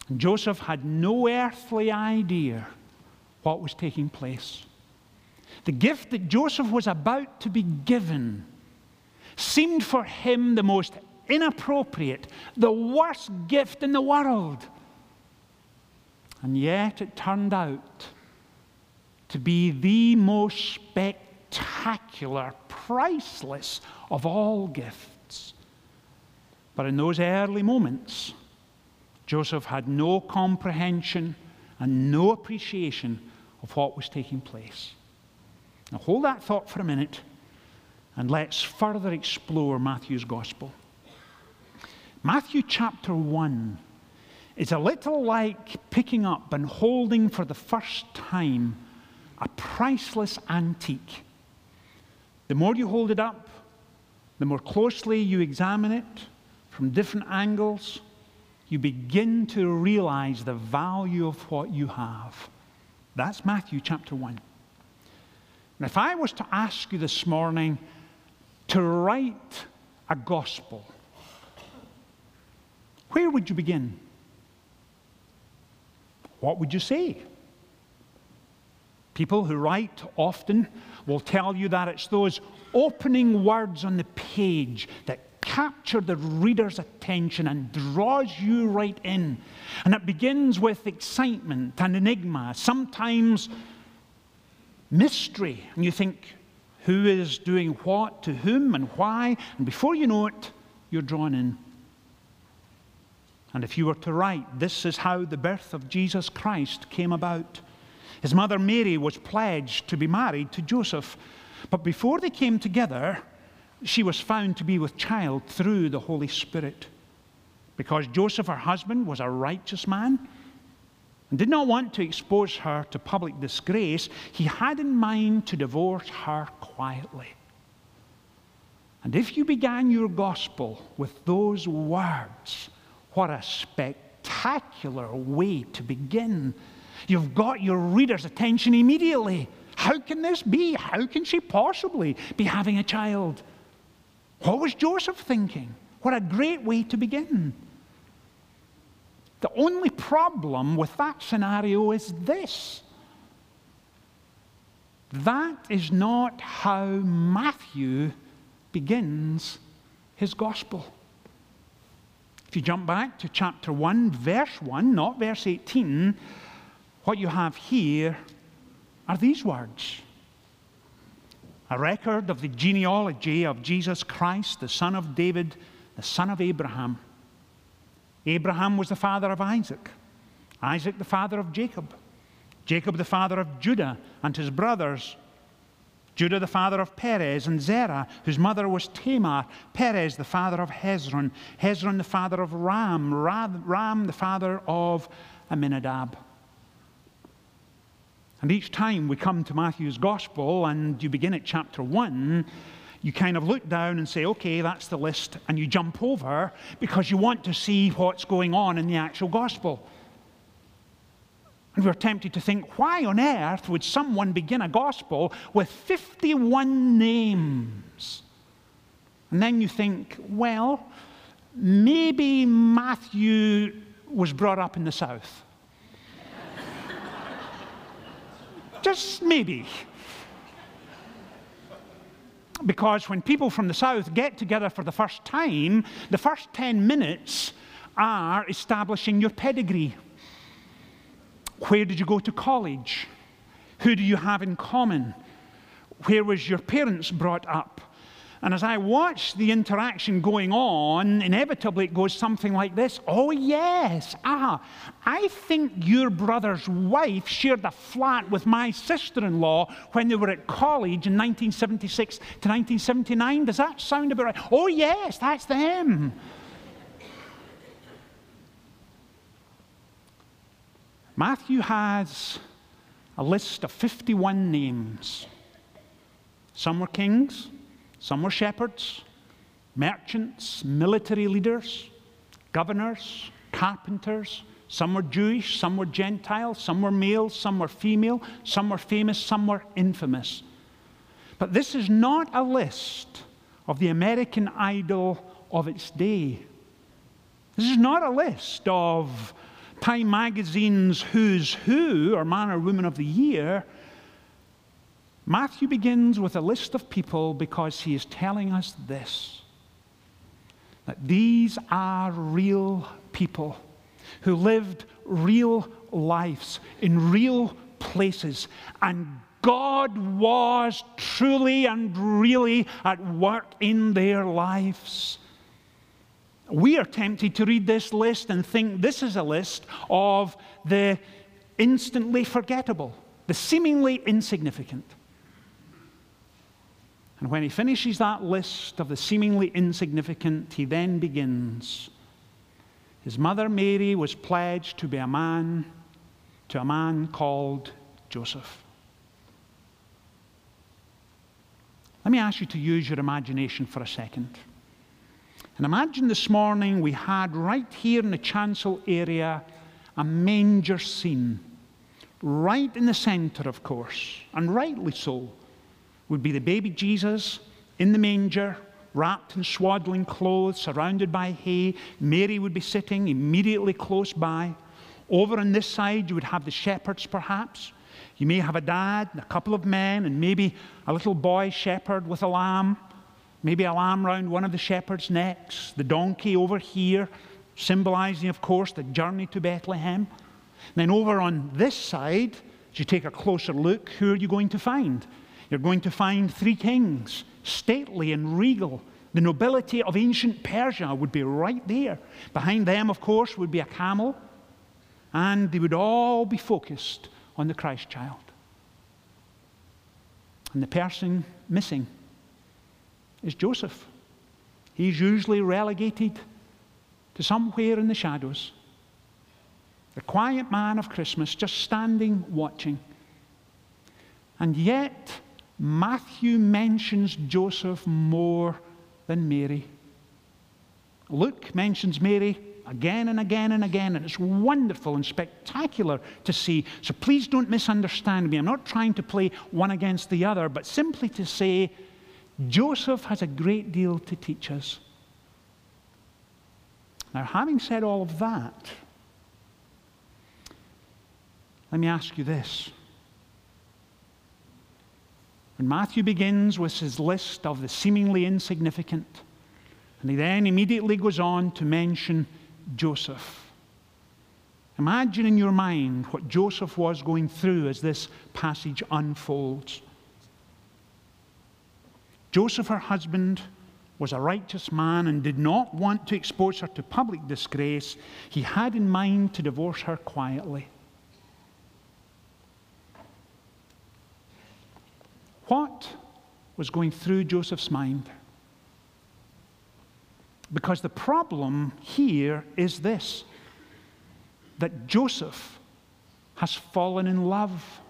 And 0.09 0.19
Joseph 0.19 0.59
had 0.59 0.87
no 0.87 1.29
earthly 1.29 1.93
idea 1.93 2.67
what 3.43 3.61
was 3.61 3.75
taking 3.75 4.09
place. 4.09 4.65
The 5.67 5.73
gift 5.73 6.13
that 6.13 6.29
Joseph 6.29 6.71
was 6.71 6.87
about 6.87 7.43
to 7.43 7.51
be 7.51 7.63
given 7.63 8.47
seemed 9.37 9.85
for 9.85 10.03
him 10.03 10.55
the 10.55 10.63
most 10.63 10.95
inappropriate, 11.29 12.27
the 12.57 12.73
worst 12.73 13.31
gift 13.49 13.83
in 13.83 13.93
the 13.93 14.01
world. 14.01 14.67
And 16.41 16.57
yet 16.57 17.03
it 17.03 17.17
turned 17.17 17.53
out 17.53 18.07
to 19.29 19.39
be 19.39 19.73
the 19.73 20.17
most 20.17 20.73
spectacular 20.73 22.55
priceless 22.91 23.81
of 24.11 24.27
all 24.27 24.67
gifts. 24.67 25.55
But 26.75 26.87
in 26.87 26.97
those 26.97 27.21
early 27.21 27.63
moments, 27.63 28.35
Joseph 29.27 29.65
had 29.65 29.87
no 29.87 30.21
comprehension 30.21 31.37
and 31.79 32.11
no 32.11 32.33
appreciation 32.33 33.21
of 33.63 33.77
what 33.77 33.97
was 33.97 34.09
taking 34.09 34.41
place. 34.41 34.91
Now, 35.93 35.99
hold 35.99 36.25
that 36.25 36.43
thought 36.43 36.69
for 36.69 36.81
a 36.81 36.85
minute 36.85 37.21
and 38.17 38.29
let's 38.29 38.61
further 38.61 39.13
explore 39.13 39.79
Matthew's 39.79 40.25
gospel. 40.25 40.73
Matthew 42.25 42.61
chapter 42.61 43.15
1 43.15 43.79
is 44.57 44.73
a 44.73 44.79
little 44.81 45.23
like 45.23 45.77
picking 45.91 46.27
up 46.27 46.53
and 46.53 46.67
holding 46.67 47.29
for 47.29 47.45
the 47.45 47.55
first 47.55 48.13
time 48.15 48.77
a 49.39 49.49
priceless 49.51 50.41
antique 50.49 51.23
the 52.51 52.57
more 52.57 52.75
you 52.75 52.89
hold 52.89 53.13
it 53.13 53.21
up, 53.21 53.49
the 54.41 54.45
more 54.45 54.59
closely 54.59 55.21
you 55.21 55.39
examine 55.39 55.93
it 55.93 56.27
from 56.71 56.91
different 56.91 57.25
angles, 57.31 58.01
you 58.69 58.77
begin 58.77 59.47
to 59.47 59.73
realize 59.73 60.43
the 60.43 60.55
value 60.55 61.29
of 61.29 61.41
what 61.49 61.71
you 61.71 61.87
have. 61.87 62.49
That's 63.15 63.45
Matthew 63.45 63.81
chapter 63.81 64.17
1. 64.17 64.31
And 64.31 65.87
if 65.87 65.97
I 65.97 66.17
was 66.17 66.33
to 66.33 66.47
ask 66.51 66.91
you 66.91 66.99
this 66.99 67.25
morning 67.25 67.79
to 68.67 68.83
write 68.83 69.65
a 70.09 70.17
gospel, 70.17 70.85
where 73.11 73.31
would 73.31 73.49
you 73.49 73.55
begin? 73.55 73.97
What 76.41 76.59
would 76.59 76.75
you 76.75 76.81
say? 76.81 77.23
People 79.21 79.45
who 79.45 79.57
write 79.57 80.03
often 80.17 80.67
will 81.05 81.21
tell 81.21 81.55
you 81.55 81.69
that 81.69 81.89
it's 81.89 82.07
those 82.07 82.41
opening 82.73 83.45
words 83.45 83.85
on 83.85 83.99
the 83.99 84.05
page 84.15 84.89
that 85.05 85.43
capture 85.43 86.01
the 86.01 86.17
reader's 86.17 86.79
attention 86.79 87.47
and 87.47 87.71
draws 87.71 88.41
you 88.41 88.69
right 88.69 88.99
in. 89.05 89.37
And 89.85 89.93
it 89.93 90.07
begins 90.07 90.59
with 90.59 90.87
excitement 90.87 91.75
and 91.83 91.97
enigma, 91.97 92.55
sometimes 92.57 93.51
mystery. 94.91 95.65
And 95.75 95.85
you 95.85 95.93
think, 95.93 96.37
who 96.87 97.05
is 97.05 97.37
doing 97.37 97.73
what 97.85 98.23
to 98.23 98.33
whom 98.33 98.75
and 98.75 98.89
why? 98.97 99.37
And 99.59 99.67
before 99.67 99.95
you 99.95 100.07
know 100.07 100.29
it, 100.29 100.51
you're 100.89 101.03
drawn 101.03 101.35
in. 101.35 101.59
And 103.53 103.65
if 103.65 103.77
you 103.77 103.85
were 103.85 103.97
to 103.97 104.15
write, 104.15 104.59
this 104.59 104.87
is 104.87 104.97
how 104.97 105.27
the 105.27 105.37
birth 105.37 105.75
of 105.75 105.91
Jesus 105.91 106.31
Christ 106.31 106.89
came 106.89 107.13
about. 107.13 107.61
His 108.21 108.35
mother 108.35 108.59
Mary 108.59 108.99
was 108.99 109.17
pledged 109.17 109.89
to 109.89 109.97
be 109.97 110.07
married 110.07 110.53
to 110.53 110.63
Joseph. 110.63 111.17
But 111.71 111.85
before 111.85 112.21
they 112.21 112.31
came 112.31 112.59
together, 112.59 113.19
she 113.83 114.03
was 114.03 114.21
found 114.21 114.57
to 114.59 114.65
be 114.65 114.79
with 114.79 114.97
child 114.97 115.47
through 115.47 115.89
the 115.89 116.01
Holy 116.01 116.29
Spirit. 116.29 116.87
Because 117.77 118.07
Joseph, 118.09 118.49
her 118.49 118.57
husband, 118.57 119.07
was 119.07 119.21
a 119.21 119.31
righteous 119.31 119.87
man 119.87 120.19
and 121.31 121.39
did 121.39 121.49
not 121.49 121.67
want 121.67 121.95
to 121.95 122.03
expose 122.03 122.57
her 122.57 122.85
to 122.91 122.99
public 122.99 123.41
disgrace, 123.41 124.09
he 124.33 124.45
had 124.45 124.81
in 124.81 124.95
mind 124.95 125.47
to 125.47 125.57
divorce 125.57 126.09
her 126.09 126.49
quietly. 126.61 127.29
And 129.05 129.17
if 129.17 129.37
you 129.37 129.45
began 129.45 129.91
your 129.91 130.09
gospel 130.09 130.83
with 130.99 131.25
those 131.25 131.67
words, 131.67 132.69
what 133.13 133.31
a 133.31 133.41
spectacular 133.43 135.15
way 135.15 135.63
to 135.73 135.83
begin 135.83 136.53
You've 137.09 137.35
got 137.35 137.63
your 137.63 137.79
reader's 137.79 138.25
attention 138.25 138.75
immediately. 138.75 139.49
How 139.77 139.99
can 139.99 140.23
this 140.23 140.43
be? 140.43 140.75
How 140.75 141.07
can 141.07 141.25
she 141.25 141.41
possibly 141.41 142.17
be 142.37 142.45
having 142.45 142.79
a 142.79 142.83
child? 142.83 143.43
What 144.41 144.61
was 144.61 144.75
Joseph 144.75 145.17
thinking? 145.17 145.75
What 146.03 146.15
a 146.15 146.21
great 146.21 146.63
way 146.63 146.83
to 146.85 146.97
begin. 146.97 147.53
The 149.41 149.51
only 149.55 149.91
problem 149.91 150.77
with 150.77 150.95
that 150.97 151.23
scenario 151.23 151.93
is 151.93 152.13
this 152.25 152.83
that 155.13 155.57
is 155.69 155.91
not 155.91 156.41
how 156.41 156.85
Matthew 156.85 158.13
begins 158.71 159.59
his 160.15 160.35
gospel. 160.35 160.87
If 162.47 162.55
you 162.55 162.63
jump 162.63 162.87
back 162.87 163.19
to 163.21 163.29
chapter 163.29 163.73
1, 163.73 164.11
verse 164.11 164.61
1, 164.61 164.95
not 164.95 165.19
verse 165.19 165.47
18, 165.47 166.15
what 167.11 167.19
you 167.19 167.27
have 167.27 167.57
here 167.57 168.17
are 169.09 169.17
these 169.17 169.45
words 169.45 170.01
a 171.69 171.77
record 171.77 172.31
of 172.31 172.41
the 172.41 172.47
genealogy 172.47 173.45
of 173.45 173.63
Jesus 173.63 174.05
Christ, 174.05 174.61
the 174.61 174.69
son 174.69 174.95
of 174.95 175.17
David, 175.17 175.57
the 175.97 176.05
son 176.05 176.31
of 176.31 176.41
Abraham. 176.41 177.01
Abraham 178.27 178.77
was 178.77 178.91
the 178.91 178.95
father 178.95 179.29
of 179.29 179.41
Isaac, 179.41 179.91
Isaac 180.63 180.99
the 180.99 181.05
father 181.05 181.41
of 181.41 181.53
Jacob, 181.53 181.93
Jacob 182.65 182.97
the 182.97 183.05
father 183.05 183.41
of 183.41 183.59
Judah 183.59 183.99
and 184.23 184.37
his 184.37 184.51
brothers. 184.51 185.17
Judah 186.15 186.39
the 186.39 186.47
father 186.47 186.81
of 186.81 186.95
Perez 186.95 187.49
and 187.49 187.61
Zerah, 187.61 188.07
whose 188.25 188.39
mother 188.39 188.69
was 188.69 188.87
Tamar, 188.87 189.47
Perez 189.73 190.17
the 190.17 190.23
father 190.23 190.63
of 190.63 190.71
Hezron, 190.71 191.33
Hezron 191.61 191.97
the 191.97 192.05
father 192.05 192.41
of 192.41 192.53
Ram, 192.53 193.13
Ram 193.13 194.07
the 194.07 194.13
father 194.13 194.61
of 194.69 195.09
Amminadab. 195.51 196.17
And 198.43 198.51
each 198.51 198.71
time 198.71 199.07
we 199.07 199.17
come 199.17 199.45
to 199.45 199.55
Matthew's 199.55 199.99
gospel 199.99 200.67
and 200.67 201.03
you 201.03 201.11
begin 201.11 201.35
at 201.35 201.45
chapter 201.45 201.83
1, 201.83 202.47
you 203.03 203.13
kind 203.13 203.37
of 203.37 203.45
look 203.47 203.69
down 203.69 203.99
and 203.99 204.09
say, 204.09 204.25
okay, 204.27 204.61
that's 204.61 204.89
the 204.89 204.99
list, 204.99 205.39
and 205.49 205.59
you 205.59 205.67
jump 205.67 206.03
over 206.03 206.53
because 206.81 207.11
you 207.11 207.17
want 207.17 207.45
to 207.45 207.55
see 207.55 207.91
what's 207.91 208.25
going 208.25 208.55
on 208.55 208.79
in 208.79 208.87
the 208.87 208.97
actual 208.97 209.29
gospel. 209.29 209.87
And 211.77 211.85
we're 211.85 211.95
tempted 211.95 212.33
to 212.35 212.41
think, 212.41 212.79
why 212.79 213.05
on 213.05 213.21
earth 213.21 213.69
would 213.69 213.85
someone 213.85 214.33
begin 214.33 214.61
a 214.61 214.69
gospel 214.69 215.33
with 215.55 215.71
51 215.71 216.99
names? 216.99 218.23
And 219.31 219.43
then 219.43 219.61
you 219.61 219.69
think, 219.69 220.17
well, 220.29 220.87
maybe 221.55 222.45
Matthew 222.45 223.81
was 224.11 224.33
brought 224.33 224.59
up 224.59 224.77
in 224.77 224.85
the 224.85 224.93
South. 224.93 225.45
Just 228.91 229.23
maybe. 229.23 229.67
Because 232.67 233.09
when 233.09 233.23
people 233.23 233.49
from 233.49 233.69
the 233.69 233.75
South 233.75 234.13
get 234.15 234.37
together 234.37 234.69
for 234.69 234.83
the 234.83 234.91
first 234.91 235.25
time, 235.25 235.85
the 236.11 236.19
first 236.19 236.53
10 236.55 236.89
minutes 236.89 237.53
are 237.97 238.45
establishing 238.49 239.21
your 239.21 239.31
pedigree. 239.31 239.95
Where 241.69 241.85
did 241.85 242.01
you 242.01 242.05
go 242.05 242.19
to 242.19 242.33
college? 242.33 243.07
Who 243.83 243.95
do 243.95 244.03
you 244.03 244.17
have 244.17 244.43
in 244.43 244.57
common? 244.57 245.15
Where 246.07 246.25
was 246.25 246.49
your 246.49 246.59
parents 246.59 247.13
brought 247.13 247.47
up? 247.47 247.81
And 248.43 248.55
as 248.55 248.63
I 248.63 248.79
watch 248.79 249.35
the 249.35 249.51
interaction 249.51 250.23
going 250.23 250.51
on, 250.51 251.21
inevitably 251.21 251.85
it 251.85 251.93
goes 251.93 252.15
something 252.15 252.55
like 252.55 252.75
this 252.75 252.99
Oh, 253.07 253.31
yes, 253.31 254.17
ah, 254.25 254.63
I 255.05 255.29
think 255.29 255.73
your 255.77 256.09
brother's 256.09 256.67
wife 256.67 257.29
shared 257.29 257.65
a 257.65 257.71
flat 257.71 258.31
with 258.31 258.47
my 258.47 258.71
sister 258.71 259.25
in 259.27 259.41
law 259.41 259.71
when 259.93 260.09
they 260.09 260.15
were 260.15 260.31
at 260.31 260.47
college 260.47 261.07
in 261.07 261.19
1976 261.19 262.17
to 262.17 262.23
1979. 262.49 263.45
Does 263.45 263.59
that 263.59 263.79
sound 263.79 264.11
about 264.11 264.25
right? 264.25 264.37
Oh, 264.51 264.69
yes, 264.69 265.19
that's 265.19 265.45
them. 265.45 266.15
Matthew 271.15 271.61
has 271.61 272.39
a 273.19 273.23
list 273.23 273.65
of 273.65 273.71
51 273.71 274.51
names. 274.51 275.27
Some 276.55 276.81
were 276.81 276.87
kings, 276.87 277.49
some 278.01 278.23
were 278.23 278.31
shepherds, 278.31 279.03
merchants, 279.77 280.65
military 280.65 281.29
leaders, 281.29 281.89
governors, 282.53 283.31
carpenters. 283.53 284.43
Some 284.69 284.95
were 284.95 285.03
Jewish, 285.03 285.59
some 285.59 285.77
were 285.77 285.87
Gentile, 285.87 286.55
some 286.55 286.81
were 286.81 286.91
male, 286.91 287.29
some 287.29 287.59
were 287.59 287.69
female, 287.69 288.23
some 288.43 288.71
were 288.71 288.79
famous, 288.79 289.19
some 289.19 289.47
were 289.47 289.63
infamous. 289.77 290.43
But 291.39 291.53
this 291.53 291.75
is 291.75 291.91
not 291.91 292.35
a 292.35 292.43
list 292.43 293.25
of 293.67 293.79
the 293.79 293.89
American 293.89 294.49
Idol 294.49 295.23
of 295.51 295.69
its 295.69 295.91
day. 295.91 296.39
This 297.57 297.67
is 297.67 297.77
not 297.77 298.03
a 298.03 298.11
list 298.11 298.63
of 298.67 299.35
Time 299.81 300.09
magazine's 300.09 301.03
Who's 301.03 301.55
Who, 301.55 302.15
or 302.15 302.25
Man 302.25 302.51
or 302.51 302.59
Woman 302.59 302.85
of 302.85 302.97
the 302.97 303.05
Year, 303.05 303.65
Matthew 305.31 305.69
begins 305.69 306.19
with 306.19 306.35
a 306.35 306.41
list 306.41 306.75
of 306.75 306.91
people 306.91 307.35
because 307.35 307.81
he 307.81 307.95
is 307.95 308.05
telling 308.07 308.51
us 308.51 308.75
this 308.89 309.43
that 310.87 311.07
these 311.07 311.57
are 311.71 312.11
real 312.11 312.89
people 313.13 313.57
who 314.23 314.35
lived 314.35 314.87
real 315.05 315.69
lives 315.93 316.59
in 316.81 317.13
real 317.13 317.57
places, 317.79 318.49
and 318.83 319.07
God 319.41 319.97
was 319.97 320.83
truly 320.97 321.67
and 321.67 321.97
really 322.21 322.67
at 322.85 322.99
work 323.15 323.47
in 323.61 323.93
their 323.93 324.25
lives. 324.25 325.19
We 326.51 326.77
are 326.77 326.85
tempted 326.85 327.37
to 327.37 327.45
read 327.45 327.69
this 327.69 327.93
list 327.93 328.31
and 328.31 328.45
think 328.45 328.81
this 328.81 329.01
is 329.01 329.15
a 329.15 329.23
list 329.23 329.65
of 329.89 330.37
the 330.65 330.99
instantly 331.57 332.25
forgettable, 332.25 332.93
the 333.29 333.35
seemingly 333.35 334.03
insignificant. 334.07 334.97
And 337.21 337.31
when 337.31 337.43
he 337.43 337.51
finishes 337.51 337.99
that 337.99 338.25
list 338.25 338.81
of 338.81 338.89
the 338.89 338.97
seemingly 338.97 339.49
insignificant, 339.49 340.55
he 340.55 340.65
then 340.65 340.99
begins. 340.99 341.91
His 343.03 343.19
mother 343.19 343.49
Mary 343.49 343.95
was 343.95 344.15
pledged 344.15 344.79
to 344.79 344.89
be 344.89 344.97
a 344.97 345.07
man, 345.07 345.71
to 346.49 346.61
a 346.61 346.65
man 346.65 347.09
called 347.09 347.73
Joseph. 348.09 348.65
Let 352.05 352.13
me 352.13 352.19
ask 352.19 352.41
you 352.41 352.47
to 352.47 352.59
use 352.59 352.89
your 352.89 352.99
imagination 352.99 353.67
for 353.67 353.83
a 353.83 353.87
second. 353.87 354.39
And 355.59 355.67
imagine 355.67 356.09
this 356.09 356.31
morning 356.31 356.81
we 356.81 356.93
had 356.93 357.37
right 357.37 357.71
here 357.75 358.01
in 358.01 358.11
the 358.11 358.19
chancel 358.19 358.81
area 358.87 359.43
a 359.99 360.05
manger 360.05 360.79
scene. 360.79 361.39
Right 362.23 362.75
in 362.75 362.87
the 362.87 362.95
center, 362.95 363.49
of 363.49 363.63
course, 363.63 364.17
and 364.33 364.55
rightly 364.55 364.93
so, 364.93 365.31
would 366.11 366.23
be 366.23 366.33
the 366.33 366.41
baby 366.41 366.69
Jesus 366.69 367.41
in 367.79 367.93
the 367.93 367.99
manger, 367.99 368.57
wrapped 368.93 369.37
in 369.37 369.45
swaddling 369.45 370.05
clothes, 370.05 370.61
surrounded 370.61 371.11
by 371.11 371.31
hay. 371.31 371.75
Mary 372.01 372.39
would 372.39 372.53
be 372.53 372.61
sitting 372.61 373.09
immediately 373.09 373.73
close 373.73 374.13
by. 374.13 374.55
Over 375.09 375.39
on 375.39 375.53
this 375.53 375.67
side, 375.67 376.11
you 376.11 376.15
would 376.17 376.25
have 376.25 376.45
the 376.45 376.51
shepherds, 376.51 377.07
perhaps. 377.07 377.73
You 378.17 378.27
may 378.27 378.39
have 378.39 378.57
a 378.57 378.61
dad, 378.61 379.09
a 379.17 379.23
couple 379.23 379.55
of 379.55 379.65
men, 379.65 380.05
and 380.05 380.21
maybe 380.21 380.55
a 380.87 380.93
little 380.93 381.15
boy 381.15 381.51
shepherd 381.51 382.07
with 382.07 382.23
a 382.23 382.29
lamb. 382.29 382.77
Maybe 383.43 383.65
a 383.65 383.73
lamb 383.73 384.05
round 384.05 384.31
one 384.31 384.45
of 384.45 384.53
the 384.53 384.59
shepherd's 384.59 385.09
necks, 385.09 385.73
the 385.77 385.85
donkey 385.85 386.37
over 386.37 386.59
here, 386.59 387.09
symbolizing, 387.57 388.29
of 388.29 388.41
course, 388.41 388.73
the 388.73 388.83
journey 388.83 389.27
to 389.29 389.41
Bethlehem. 389.41 390.07
And 390.11 390.75
then 390.75 390.91
over 390.91 391.21
on 391.21 391.51
this 391.55 391.75
side, 391.75 392.37
as 392.73 392.79
you 392.79 392.85
take 392.85 393.05
a 393.05 393.11
closer 393.11 393.53
look, 393.53 393.89
who 393.99 394.13
are 394.13 394.17
you 394.17 394.29
going 394.29 394.49
to 394.51 394.59
find? 394.59 395.07
You're 395.51 395.59
going 395.59 395.81
to 395.83 395.91
find 395.91 396.33
three 396.33 396.55
kings, 396.55 397.25
stately 397.43 398.13
and 398.13 398.39
regal. 398.39 398.81
The 399.13 399.21
nobility 399.21 399.83
of 399.83 399.97
ancient 399.97 400.45
Persia 400.45 400.95
would 400.95 401.11
be 401.11 401.25
right 401.25 401.67
there. 401.67 401.99
Behind 402.33 402.65
them, 402.65 402.89
of 402.89 403.01
course, 403.01 403.37
would 403.37 403.51
be 403.51 403.59
a 403.59 403.65
camel, 403.65 404.17
and 405.13 405.51
they 405.51 405.59
would 405.59 405.75
all 405.75 406.25
be 406.25 406.37
focused 406.37 407.09
on 407.37 407.49
the 407.49 407.55
Christ 407.55 407.89
child. 407.89 408.21
And 410.53 410.63
the 410.63 410.69
person 410.69 411.25
missing 411.49 411.87
is 413.23 413.35
Joseph. 413.35 413.87
He's 414.75 415.01
usually 415.01 415.41
relegated 415.41 416.19
to 417.17 417.23
somewhere 417.23 417.79
in 417.79 417.89
the 417.89 417.95
shadows. 417.95 418.53
The 419.97 420.01
quiet 420.03 420.51
man 420.51 420.79
of 420.79 420.89
Christmas, 420.89 421.35
just 421.35 421.59
standing 421.59 422.25
watching. 422.29 422.79
And 424.39 424.57
yet, 424.57 425.21
Matthew 425.63 426.39
mentions 426.39 427.15
Joseph 427.15 427.87
more 427.87 428.59
than 429.07 429.29
Mary. 429.29 429.67
Luke 431.11 431.55
mentions 431.55 432.01
Mary 432.01 432.39
again 432.67 433.09
and 433.09 433.21
again 433.21 433.53
and 433.53 433.63
again, 433.63 433.95
and 433.95 434.07
it's 434.07 434.19
wonderful 434.19 434.95
and 434.95 435.05
spectacular 435.05 436.01
to 436.25 436.33
see. 436.33 436.65
So 436.81 436.95
please 436.99 437.29
don't 437.29 437.51
misunderstand 437.51 438.31
me. 438.31 438.39
I'm 438.39 438.47
not 438.47 438.65
trying 438.65 438.95
to 438.95 439.03
play 439.03 439.33
one 439.51 439.71
against 439.71 440.09
the 440.09 440.25
other, 440.25 440.49
but 440.49 440.65
simply 440.65 441.11
to 441.11 441.27
say 441.27 441.71
Joseph 442.49 443.05
has 443.05 443.21
a 443.21 443.27
great 443.27 443.71
deal 443.71 443.99
to 443.99 444.17
teach 444.17 444.51
us. 444.51 444.79
Now, 447.13 447.25
having 447.25 447.59
said 447.59 447.85
all 447.85 448.01
of 448.01 448.19
that, 448.19 448.71
let 451.71 451.81
me 451.81 451.87
ask 451.87 452.17
you 452.17 452.25
this. 452.25 452.71
When 455.61 455.69
Matthew 455.69 456.03
begins 456.03 456.59
with 456.59 456.81
his 456.81 456.99
list 456.99 457.47
of 457.47 457.61
the 457.61 457.69
seemingly 457.69 458.25
insignificant, 458.25 459.21
and 460.01 460.11
he 460.11 460.17
then 460.17 460.47
immediately 460.47 460.97
goes 460.97 461.21
on 461.21 461.51
to 461.53 461.67
mention 461.67 462.27
Joseph. 462.77 463.53
Imagine 464.79 465.27
in 465.27 465.37
your 465.37 465.53
mind 465.53 466.07
what 466.07 466.29
Joseph 466.29 466.79
was 466.79 467.03
going 467.03 467.29
through 467.29 467.69
as 467.69 467.83
this 467.83 468.09
passage 468.33 468.83
unfolds. 468.91 469.83
Joseph, 472.33 472.69
her 472.69 472.79
husband, 472.79 473.43
was 473.99 474.15
a 474.15 474.19
righteous 474.19 474.73
man 474.73 475.09
and 475.09 475.23
did 475.23 475.39
not 475.39 475.75
want 475.75 476.07
to 476.07 476.17
expose 476.17 476.61
her 476.61 476.69
to 476.69 476.83
public 476.83 477.29
disgrace. 477.29 477.99
He 478.31 478.41
had 478.41 478.75
in 478.75 478.89
mind 478.89 479.35
to 479.35 479.43
divorce 479.43 479.83
her 479.83 479.99
quietly. 479.99 480.69
What 485.51 485.89
was 486.57 486.71
going 486.71 486.93
through 486.93 487.25
Joseph's 487.25 487.71
mind? 487.71 488.09
Because 490.53 490.81
the 490.81 490.89
problem 490.89 491.73
here 491.81 492.45
is 492.57 492.81
this 492.81 493.25
that 494.59 494.87
Joseph 494.87 495.59
has 496.37 496.55
fallen 496.55 497.07
in 497.07 497.25
love 497.25 497.81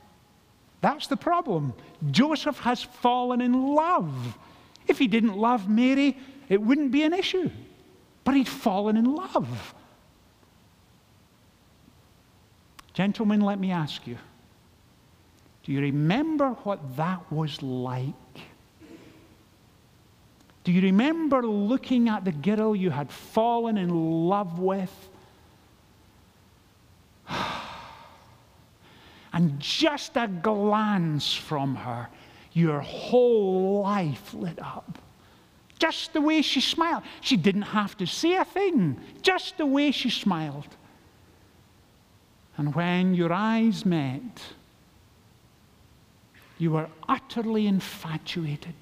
that's 0.80 1.06
the 1.06 1.16
problem. 1.16 1.74
Joseph 2.10 2.58
has 2.60 2.82
fallen 2.82 3.40
in 3.40 3.74
love. 3.74 4.38
If 4.86 4.98
he 4.98 5.08
didn't 5.08 5.36
love 5.36 5.68
Mary, 5.68 6.16
it 6.48 6.60
wouldn't 6.60 6.90
be 6.90 7.02
an 7.02 7.12
issue. 7.12 7.50
But 8.24 8.34
he'd 8.34 8.48
fallen 8.48 8.96
in 8.96 9.04
love. 9.04 9.74
Gentlemen, 12.94 13.40
let 13.40 13.58
me 13.58 13.70
ask 13.70 14.06
you 14.06 14.16
do 15.70 15.74
you 15.74 15.82
remember 15.82 16.48
what 16.64 16.96
that 16.96 17.30
was 17.30 17.62
like? 17.62 18.12
Do 20.64 20.72
you 20.72 20.80
remember 20.80 21.46
looking 21.46 22.08
at 22.08 22.24
the 22.24 22.32
girl 22.32 22.74
you 22.74 22.90
had 22.90 23.08
fallen 23.12 23.78
in 23.78 23.88
love 24.28 24.58
with 24.58 24.92
and 29.32 29.60
just 29.60 30.16
a 30.16 30.26
glance 30.26 31.32
from 31.32 31.76
her, 31.76 32.08
your 32.52 32.80
whole 32.80 33.82
life 33.82 34.34
lit 34.34 34.58
up. 34.60 34.98
Just 35.78 36.12
the 36.12 36.20
way 36.20 36.42
she 36.42 36.60
smiled. 36.60 37.04
She 37.20 37.36
didn't 37.36 37.62
have 37.62 37.96
to 37.98 38.08
say 38.08 38.34
a 38.34 38.44
thing, 38.44 38.98
just 39.22 39.56
the 39.56 39.66
way 39.66 39.92
she 39.92 40.10
smiled. 40.10 40.66
And 42.56 42.74
when 42.74 43.14
your 43.14 43.32
eyes 43.32 43.86
met, 43.86 44.56
you 46.60 46.70
were 46.70 46.88
utterly 47.08 47.66
infatuated. 47.66 48.74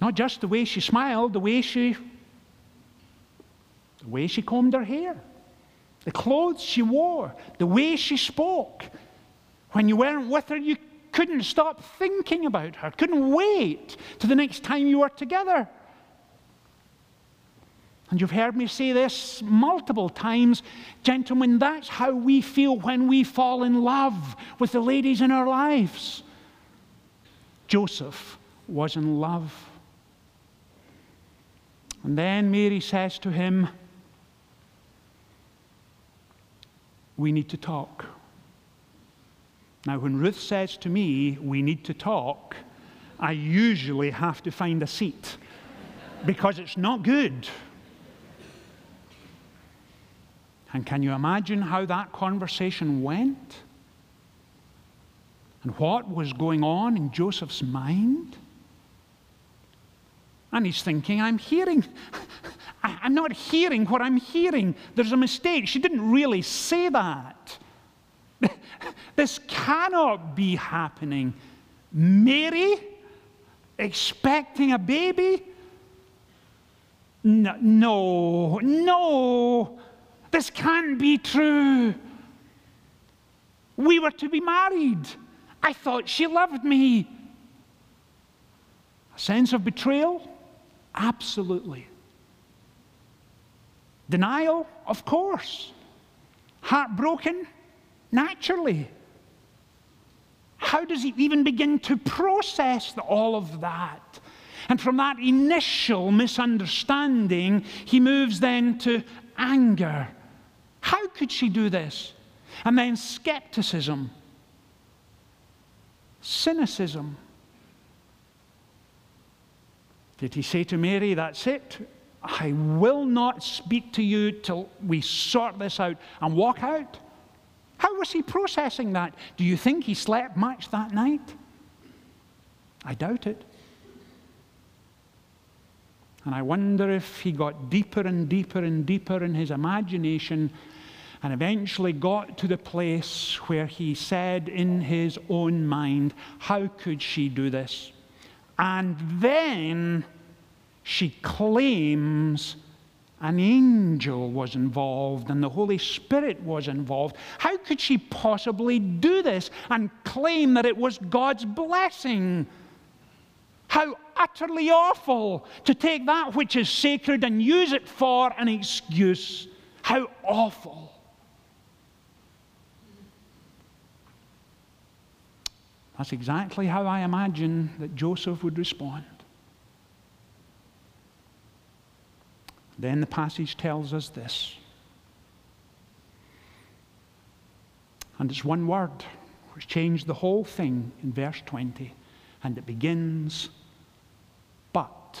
Not 0.00 0.14
just 0.14 0.40
the 0.40 0.48
way 0.48 0.64
she 0.64 0.80
smiled, 0.80 1.32
the 1.32 1.40
way 1.40 1.62
she 1.62 1.96
the 4.00 4.08
way 4.08 4.26
she 4.28 4.42
combed 4.42 4.74
her 4.74 4.84
hair, 4.84 5.16
the 6.04 6.12
clothes 6.12 6.62
she 6.62 6.82
wore, 6.82 7.34
the 7.58 7.66
way 7.66 7.96
she 7.96 8.16
spoke. 8.16 8.84
When 9.72 9.88
you 9.88 9.96
weren't 9.96 10.28
with 10.28 10.48
her, 10.50 10.56
you 10.56 10.76
couldn't 11.10 11.42
stop 11.42 11.82
thinking 11.98 12.46
about 12.46 12.76
her, 12.76 12.92
couldn't 12.92 13.30
wait 13.30 13.96
to 14.20 14.28
the 14.28 14.36
next 14.36 14.62
time 14.62 14.86
you 14.86 15.00
were 15.00 15.08
together. 15.08 15.68
And 18.10 18.20
you've 18.20 18.30
heard 18.30 18.56
me 18.56 18.66
say 18.66 18.92
this 18.92 19.42
multiple 19.42 20.08
times. 20.08 20.62
Gentlemen, 21.02 21.58
that's 21.58 21.88
how 21.88 22.12
we 22.12 22.40
feel 22.40 22.78
when 22.78 23.06
we 23.06 23.22
fall 23.22 23.64
in 23.64 23.82
love 23.82 24.36
with 24.58 24.72
the 24.72 24.80
ladies 24.80 25.20
in 25.20 25.30
our 25.30 25.46
lives. 25.46 26.22
Joseph 27.66 28.38
was 28.66 28.96
in 28.96 29.20
love. 29.20 29.52
And 32.02 32.16
then 32.16 32.50
Mary 32.50 32.80
says 32.80 33.18
to 33.20 33.30
him, 33.30 33.68
We 37.18 37.32
need 37.32 37.48
to 37.50 37.56
talk. 37.56 38.06
Now, 39.84 39.98
when 39.98 40.18
Ruth 40.18 40.38
says 40.38 40.76
to 40.78 40.88
me, 40.88 41.36
We 41.40 41.60
need 41.60 41.84
to 41.84 41.94
talk, 41.94 42.56
I 43.20 43.32
usually 43.32 44.10
have 44.10 44.42
to 44.44 44.50
find 44.50 44.82
a 44.82 44.86
seat 44.86 45.36
because 46.24 46.58
it's 46.58 46.76
not 46.76 47.02
good. 47.02 47.48
And 50.72 50.84
can 50.84 51.02
you 51.02 51.12
imagine 51.12 51.62
how 51.62 51.86
that 51.86 52.12
conversation 52.12 53.02
went? 53.02 53.56
And 55.62 55.76
what 55.78 56.08
was 56.08 56.32
going 56.32 56.62
on 56.62 56.96
in 56.96 57.10
Joseph's 57.10 57.62
mind? 57.62 58.36
And 60.52 60.64
he's 60.64 60.82
thinking, 60.82 61.20
I'm 61.20 61.38
hearing, 61.38 61.84
I'm 62.82 63.14
not 63.14 63.32
hearing 63.32 63.86
what 63.86 64.00
I'm 64.00 64.16
hearing. 64.16 64.74
There's 64.94 65.12
a 65.12 65.16
mistake. 65.16 65.68
She 65.68 65.78
didn't 65.78 66.10
really 66.10 66.42
say 66.42 66.88
that. 66.88 67.58
this 69.16 69.40
cannot 69.46 70.36
be 70.36 70.56
happening. 70.56 71.34
Mary 71.92 72.76
expecting 73.78 74.72
a 74.72 74.78
baby? 74.78 75.44
No, 77.24 77.56
no, 77.60 78.58
no. 78.58 79.77
This 80.30 80.50
can't 80.50 80.98
be 80.98 81.18
true. 81.18 81.94
We 83.76 83.98
were 83.98 84.10
to 84.10 84.28
be 84.28 84.40
married. 84.40 85.06
I 85.62 85.72
thought 85.72 86.08
she 86.08 86.26
loved 86.26 86.64
me. 86.64 87.08
A 89.16 89.18
sense 89.18 89.52
of 89.52 89.64
betrayal? 89.64 90.28
Absolutely. 90.94 91.86
Denial? 94.10 94.66
Of 94.86 95.04
course. 95.04 95.72
Heartbroken? 96.60 97.46
Naturally. 98.10 98.90
How 100.56 100.84
does 100.84 101.02
he 101.02 101.14
even 101.16 101.44
begin 101.44 101.78
to 101.80 101.96
process 101.96 102.94
all 103.06 103.36
of 103.36 103.60
that? 103.60 104.20
And 104.68 104.80
from 104.80 104.96
that 104.98 105.18
initial 105.18 106.10
misunderstanding, 106.10 107.64
he 107.84 108.00
moves 108.00 108.40
then 108.40 108.78
to 108.80 109.02
anger 109.38 110.08
how 110.80 111.06
could 111.08 111.30
she 111.30 111.48
do 111.48 111.68
this? 111.68 112.12
And 112.64 112.76
then 112.78 112.96
skepticism, 112.96 114.10
cynicism. 116.20 117.16
Did 120.18 120.34
he 120.34 120.42
say 120.42 120.64
to 120.64 120.76
Mary, 120.76 121.14
That's 121.14 121.46
it? 121.46 121.78
I 122.22 122.52
will 122.52 123.04
not 123.04 123.44
speak 123.44 123.92
to 123.92 124.02
you 124.02 124.32
till 124.32 124.68
we 124.84 125.00
sort 125.00 125.58
this 125.58 125.78
out 125.78 125.96
and 126.20 126.34
walk 126.34 126.62
out? 126.62 126.98
How 127.78 127.96
was 127.96 128.10
he 128.10 128.22
processing 128.22 128.92
that? 128.94 129.14
Do 129.36 129.44
you 129.44 129.56
think 129.56 129.84
he 129.84 129.94
slept 129.94 130.36
much 130.36 130.70
that 130.70 130.92
night? 130.92 131.34
I 132.84 132.94
doubt 132.94 133.26
it. 133.26 133.44
And 136.28 136.34
I 136.34 136.42
wonder 136.42 136.90
if 136.90 137.22
he 137.22 137.32
got 137.32 137.70
deeper 137.70 138.02
and 138.02 138.28
deeper 138.28 138.58
and 138.58 138.84
deeper 138.84 139.24
in 139.24 139.34
his 139.34 139.50
imagination 139.50 140.50
and 141.22 141.32
eventually 141.32 141.94
got 141.94 142.36
to 142.36 142.46
the 142.46 142.58
place 142.58 143.36
where 143.48 143.64
he 143.64 143.94
said 143.94 144.50
in 144.50 144.82
his 144.82 145.18
own 145.30 145.66
mind, 145.66 146.12
How 146.38 146.66
could 146.66 147.00
she 147.00 147.30
do 147.30 147.48
this? 147.48 147.92
And 148.58 148.98
then 149.22 150.04
she 150.82 151.16
claims 151.22 152.56
an 153.22 153.40
angel 153.40 154.30
was 154.30 154.54
involved 154.54 155.30
and 155.30 155.42
the 155.42 155.48
Holy 155.48 155.78
Spirit 155.78 156.42
was 156.42 156.68
involved. 156.68 157.16
How 157.38 157.56
could 157.56 157.80
she 157.80 157.96
possibly 157.96 158.78
do 158.78 159.22
this 159.22 159.50
and 159.70 159.88
claim 160.04 160.52
that 160.52 160.66
it 160.66 160.76
was 160.76 160.98
God's 160.98 161.46
blessing? 161.46 162.46
How 163.68 163.96
utterly 164.16 164.70
awful 164.70 165.46
to 165.64 165.74
take 165.74 166.06
that 166.06 166.34
which 166.34 166.56
is 166.56 166.68
sacred 166.68 167.22
and 167.24 167.42
use 167.42 167.72
it 167.72 167.88
for 167.88 168.32
an 168.36 168.48
excuse. 168.48 169.46
How 169.82 170.10
awful. 170.24 170.92
That's 175.96 176.12
exactly 176.12 176.66
how 176.66 176.86
I 176.86 177.00
imagine 177.00 177.70
that 177.80 177.96
Joseph 177.96 178.44
would 178.44 178.56
respond. 178.56 179.04
Then 182.78 183.00
the 183.00 183.06
passage 183.06 183.56
tells 183.56 183.92
us 183.92 184.08
this. 184.08 184.54
And 188.18 188.30
it's 188.30 188.44
one 188.44 188.66
word 188.68 189.04
which 189.54 189.66
changed 189.66 190.06
the 190.06 190.14
whole 190.14 190.44
thing 190.44 190.92
in 191.02 191.12
verse 191.12 191.42
20. 191.46 191.92
And 192.44 192.56
it 192.56 192.66
begins, 192.66 193.50
but. 194.72 195.20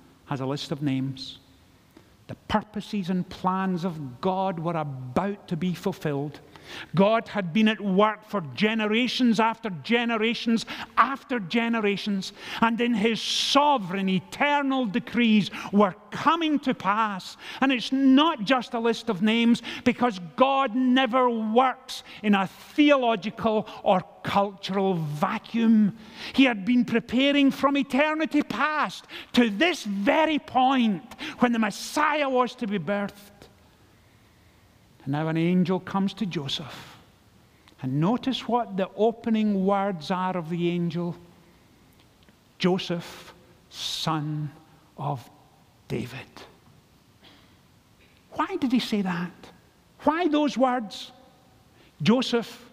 has 0.31 0.39
a 0.39 0.45
list 0.45 0.71
of 0.71 0.81
names. 0.81 1.39
The 2.27 2.35
purposes 2.47 3.09
and 3.09 3.27
plans 3.27 3.83
of 3.83 4.21
God 4.21 4.59
were 4.59 4.77
about 4.77 5.49
to 5.49 5.57
be 5.57 5.73
fulfilled. 5.73 6.39
God 6.95 7.27
had 7.27 7.53
been 7.53 7.67
at 7.67 7.81
work 7.81 8.23
for 8.27 8.41
generations 8.55 9.39
after 9.39 9.69
generations 9.69 10.65
after 10.97 11.39
generations, 11.39 12.33
and 12.61 12.79
in 12.79 12.93
His 12.93 13.21
sovereign, 13.21 14.09
eternal 14.09 14.85
decrees 14.85 15.49
were 15.71 15.95
coming 16.11 16.59
to 16.59 16.73
pass. 16.73 17.37
And 17.59 17.71
it's 17.71 17.91
not 17.91 18.43
just 18.43 18.73
a 18.73 18.79
list 18.79 19.09
of 19.09 19.21
names, 19.21 19.61
because 19.83 20.19
God 20.35 20.75
never 20.75 21.29
works 21.29 22.03
in 22.23 22.35
a 22.35 22.47
theological 22.47 23.67
or 23.83 24.01
cultural 24.23 24.93
vacuum. 24.95 25.97
He 26.33 26.43
had 26.43 26.65
been 26.65 26.85
preparing 26.85 27.51
from 27.51 27.77
eternity 27.77 28.43
past 28.43 29.05
to 29.33 29.49
this 29.49 29.83
very 29.83 30.39
point 30.39 31.15
when 31.39 31.51
the 31.51 31.59
Messiah 31.59 32.29
was 32.29 32.55
to 32.55 32.67
be 32.67 32.79
birthed. 32.79 33.30
And 35.03 35.13
now 35.13 35.27
an 35.27 35.37
angel 35.37 35.79
comes 35.79 36.13
to 36.15 36.25
Joseph. 36.25 36.97
And 37.81 37.99
notice 37.99 38.47
what 38.47 38.77
the 38.77 38.89
opening 38.95 39.65
words 39.65 40.11
are 40.11 40.37
of 40.37 40.49
the 40.49 40.69
angel 40.69 41.15
Joseph, 42.59 43.33
son 43.69 44.51
of 44.97 45.27
David. 45.87 46.29
Why 48.33 48.55
did 48.57 48.71
he 48.71 48.79
say 48.79 49.01
that? 49.01 49.31
Why 50.03 50.27
those 50.27 50.57
words? 50.57 51.11
Joseph, 52.03 52.69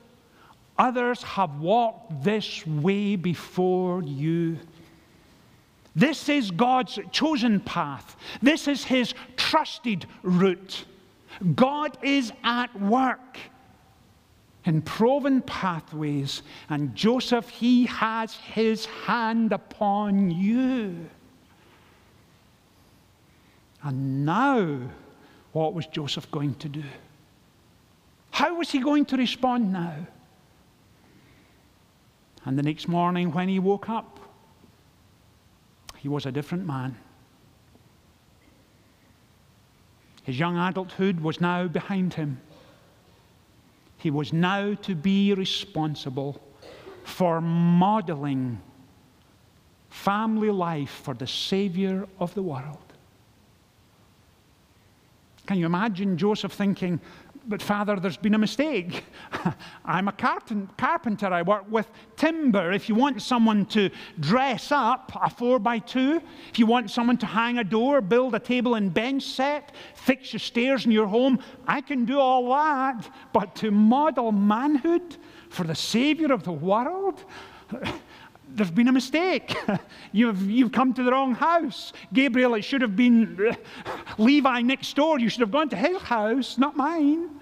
others 0.79 1.23
have 1.23 1.59
walked 1.61 2.23
this 2.23 2.67
way 2.67 3.17
before 3.17 4.03
you. 4.03 4.59
This 5.97 6.29
is 6.29 6.51
God's 6.51 6.99
chosen 7.11 7.61
path. 7.61 8.14
This 8.41 8.69
is 8.69 8.85
His 8.85 9.14
trusted 9.37 10.07
route. 10.23 10.85
God 11.55 11.96
is 12.03 12.33
at 12.42 12.74
work 12.81 13.38
in 14.64 14.83
proven 14.83 15.40
pathways, 15.42 16.42
and 16.68 16.94
Joseph, 16.94 17.48
He 17.48 17.87
has 17.87 18.35
His 18.35 18.85
hand 18.87 19.53
upon 19.53 20.31
you. 20.31 21.09
And 23.83 24.27
now, 24.27 24.79
what 25.53 25.74
was 25.74 25.87
Joseph 25.87 26.31
going 26.31 26.55
to 26.57 26.68
do? 26.68 26.83
How 28.31 28.55
was 28.55 28.70
he 28.70 28.79
going 28.79 29.05
to 29.07 29.16
respond 29.16 29.72
now? 29.72 29.94
And 32.44 32.59
the 32.59 32.62
next 32.62 32.88
morning, 32.88 33.33
when 33.33 33.48
he 33.48 33.59
woke 33.59 33.88
up, 33.88 34.20
he 35.96 36.09
was 36.09 36.27
a 36.27 36.33
different 36.33 36.66
man. 36.66 36.96
His 40.29 40.38
young 40.38 40.59
adulthood 40.59 41.21
was 41.21 41.41
now 41.41 41.69
behind 41.69 42.12
him. 42.12 42.38
He 43.97 44.11
was 44.11 44.31
now 44.31 44.75
to 44.75 44.95
be 44.95 45.33
responsible 45.33 46.38
for 47.03 47.41
modeling 47.41 48.61
family 49.88 50.51
life 50.51 50.91
for 50.91 51.14
the 51.14 51.27
Savior 51.27 52.07
of 52.21 52.35
the 52.35 52.43
world. 52.43 52.93
Can 55.47 55.57
you 55.57 55.64
imagine 55.64 56.19
Joseph 56.19 56.53
thinking, 56.53 57.01
but 57.48 57.62
Father, 57.62 57.96
there's 57.96 58.18
been 58.18 58.34
a 58.34 58.38
mistake. 58.38 59.04
I'm 59.84 60.08
a 60.08 60.12
carpenter. 60.12 61.28
I 61.28 61.42
work 61.42 61.64
with 61.70 61.88
timber. 62.16 62.72
If 62.72 62.88
you 62.88 62.94
want 62.94 63.22
someone 63.22 63.64
to 63.66 63.90
dress 64.20 64.70
up 64.70 65.12
a 65.20 65.30
four 65.30 65.58
by 65.58 65.78
two, 65.78 66.20
if 66.50 66.58
you 66.58 66.66
want 66.66 66.90
someone 66.90 67.16
to 67.18 67.26
hang 67.26 67.58
a 67.58 67.64
door, 67.64 68.02
build 68.02 68.34
a 68.34 68.38
table 68.38 68.74
and 68.74 68.92
bench 68.92 69.22
set, 69.22 69.74
fix 69.94 70.32
your 70.32 70.40
stairs 70.40 70.84
in 70.84 70.92
your 70.92 71.06
home, 71.06 71.42
I 71.66 71.80
can 71.80 72.04
do 72.04 72.18
all 72.18 72.50
that. 72.50 73.11
But 73.32 73.54
to 73.56 73.70
model 73.70 74.30
manhood 74.30 75.16
for 75.48 75.64
the 75.64 75.74
Savior 75.74 76.32
of 76.32 76.44
the 76.44 76.52
world, 76.52 77.24
there's 78.50 78.70
been 78.70 78.88
a 78.88 78.92
mistake. 78.92 79.56
you've, 80.12 80.50
you've 80.50 80.72
come 80.72 80.92
to 80.92 81.02
the 81.02 81.12
wrong 81.12 81.34
house. 81.34 81.94
Gabriel, 82.12 82.54
it 82.54 82.62
should 82.62 82.82
have 82.82 82.94
been 82.94 83.56
Levi 84.18 84.61
next 84.61 84.94
door. 84.96 85.18
You 85.18 85.30
should 85.30 85.40
have 85.40 85.50
gone 85.50 85.70
to 85.70 85.76
his 85.76 85.96
house, 86.02 86.58
not 86.58 86.76
mine. 86.76 87.38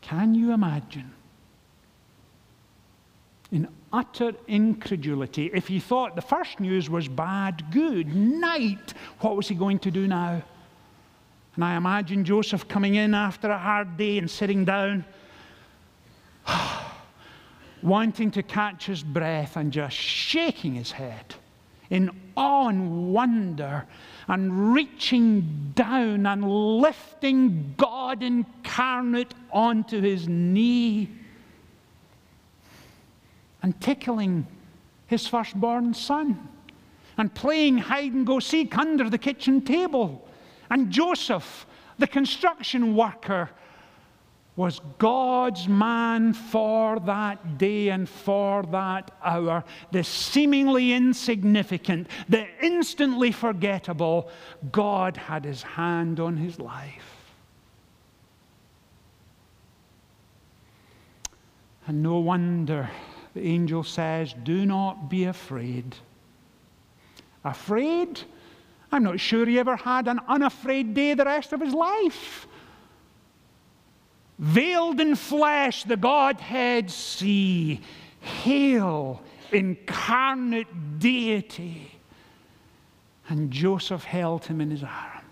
Can 0.00 0.34
you 0.34 0.52
imagine? 0.52 1.12
In 3.50 3.68
utter 3.92 4.32
incredulity, 4.46 5.50
if 5.52 5.68
he 5.68 5.80
thought 5.80 6.14
the 6.14 6.22
first 6.22 6.60
news 6.60 6.90
was 6.90 7.08
bad, 7.08 7.64
good, 7.70 8.14
night, 8.14 8.94
what 9.20 9.36
was 9.36 9.48
he 9.48 9.54
going 9.54 9.78
to 9.80 9.90
do 9.90 10.06
now? 10.06 10.42
And 11.54 11.64
I 11.64 11.76
imagine 11.76 12.24
Joseph 12.24 12.68
coming 12.68 12.94
in 12.94 13.14
after 13.14 13.50
a 13.50 13.58
hard 13.58 13.96
day 13.96 14.18
and 14.18 14.30
sitting 14.30 14.64
down 14.64 15.04
wanting 17.82 18.30
to 18.32 18.42
catch 18.42 18.86
his 18.86 19.02
breath 19.02 19.56
and 19.56 19.72
just 19.72 19.96
shaking 19.96 20.74
his 20.74 20.92
head 20.92 21.34
in 21.90 22.10
awe 22.36 22.68
and 22.68 23.12
wonder 23.12 23.86
and 24.28 24.74
reaching 24.74 25.72
down 25.74 26.26
and 26.26 26.46
lifting 26.80 27.74
God 27.78 28.22
incarnate 28.22 29.32
onto 29.50 30.00
his 30.00 30.28
knee 30.28 31.08
and 33.62 33.80
tickling 33.80 34.46
his 35.06 35.26
firstborn 35.26 35.94
son 35.94 36.48
and 37.16 37.34
playing 37.34 37.78
hide 37.78 38.12
and 38.12 38.26
go 38.26 38.38
seek 38.38 38.76
under 38.76 39.08
the 39.08 39.18
kitchen 39.18 39.62
table. 39.62 40.28
And 40.70 40.90
Joseph, 40.90 41.66
the 41.98 42.06
construction 42.06 42.94
worker, 42.94 43.50
was 44.58 44.80
God's 44.98 45.68
man 45.68 46.32
for 46.32 46.98
that 46.98 47.58
day 47.58 47.90
and 47.90 48.08
for 48.08 48.64
that 48.64 49.12
hour. 49.22 49.62
The 49.92 50.02
seemingly 50.02 50.92
insignificant, 50.92 52.08
the 52.28 52.44
instantly 52.60 53.30
forgettable, 53.30 54.28
God 54.72 55.16
had 55.16 55.44
his 55.44 55.62
hand 55.62 56.18
on 56.18 56.36
his 56.36 56.58
life. 56.58 57.30
And 61.86 62.02
no 62.02 62.18
wonder 62.18 62.90
the 63.34 63.46
angel 63.46 63.84
says, 63.84 64.34
Do 64.42 64.66
not 64.66 65.08
be 65.08 65.26
afraid. 65.26 65.94
Afraid? 67.44 68.22
I'm 68.90 69.04
not 69.04 69.20
sure 69.20 69.46
he 69.46 69.60
ever 69.60 69.76
had 69.76 70.08
an 70.08 70.18
unafraid 70.26 70.94
day 70.94 71.14
the 71.14 71.26
rest 71.26 71.52
of 71.52 71.60
his 71.60 71.74
life 71.74 72.48
veiled 74.38 75.00
in 75.00 75.16
flesh, 75.16 75.84
the 75.84 75.96
Godhead 75.96 76.90
see, 76.90 77.80
hail, 78.20 79.22
incarnate 79.52 80.98
deity. 80.98 81.92
And 83.28 83.50
Joseph 83.50 84.04
held 84.04 84.46
him 84.46 84.60
in 84.60 84.70
his 84.70 84.82
arms. 84.82 85.24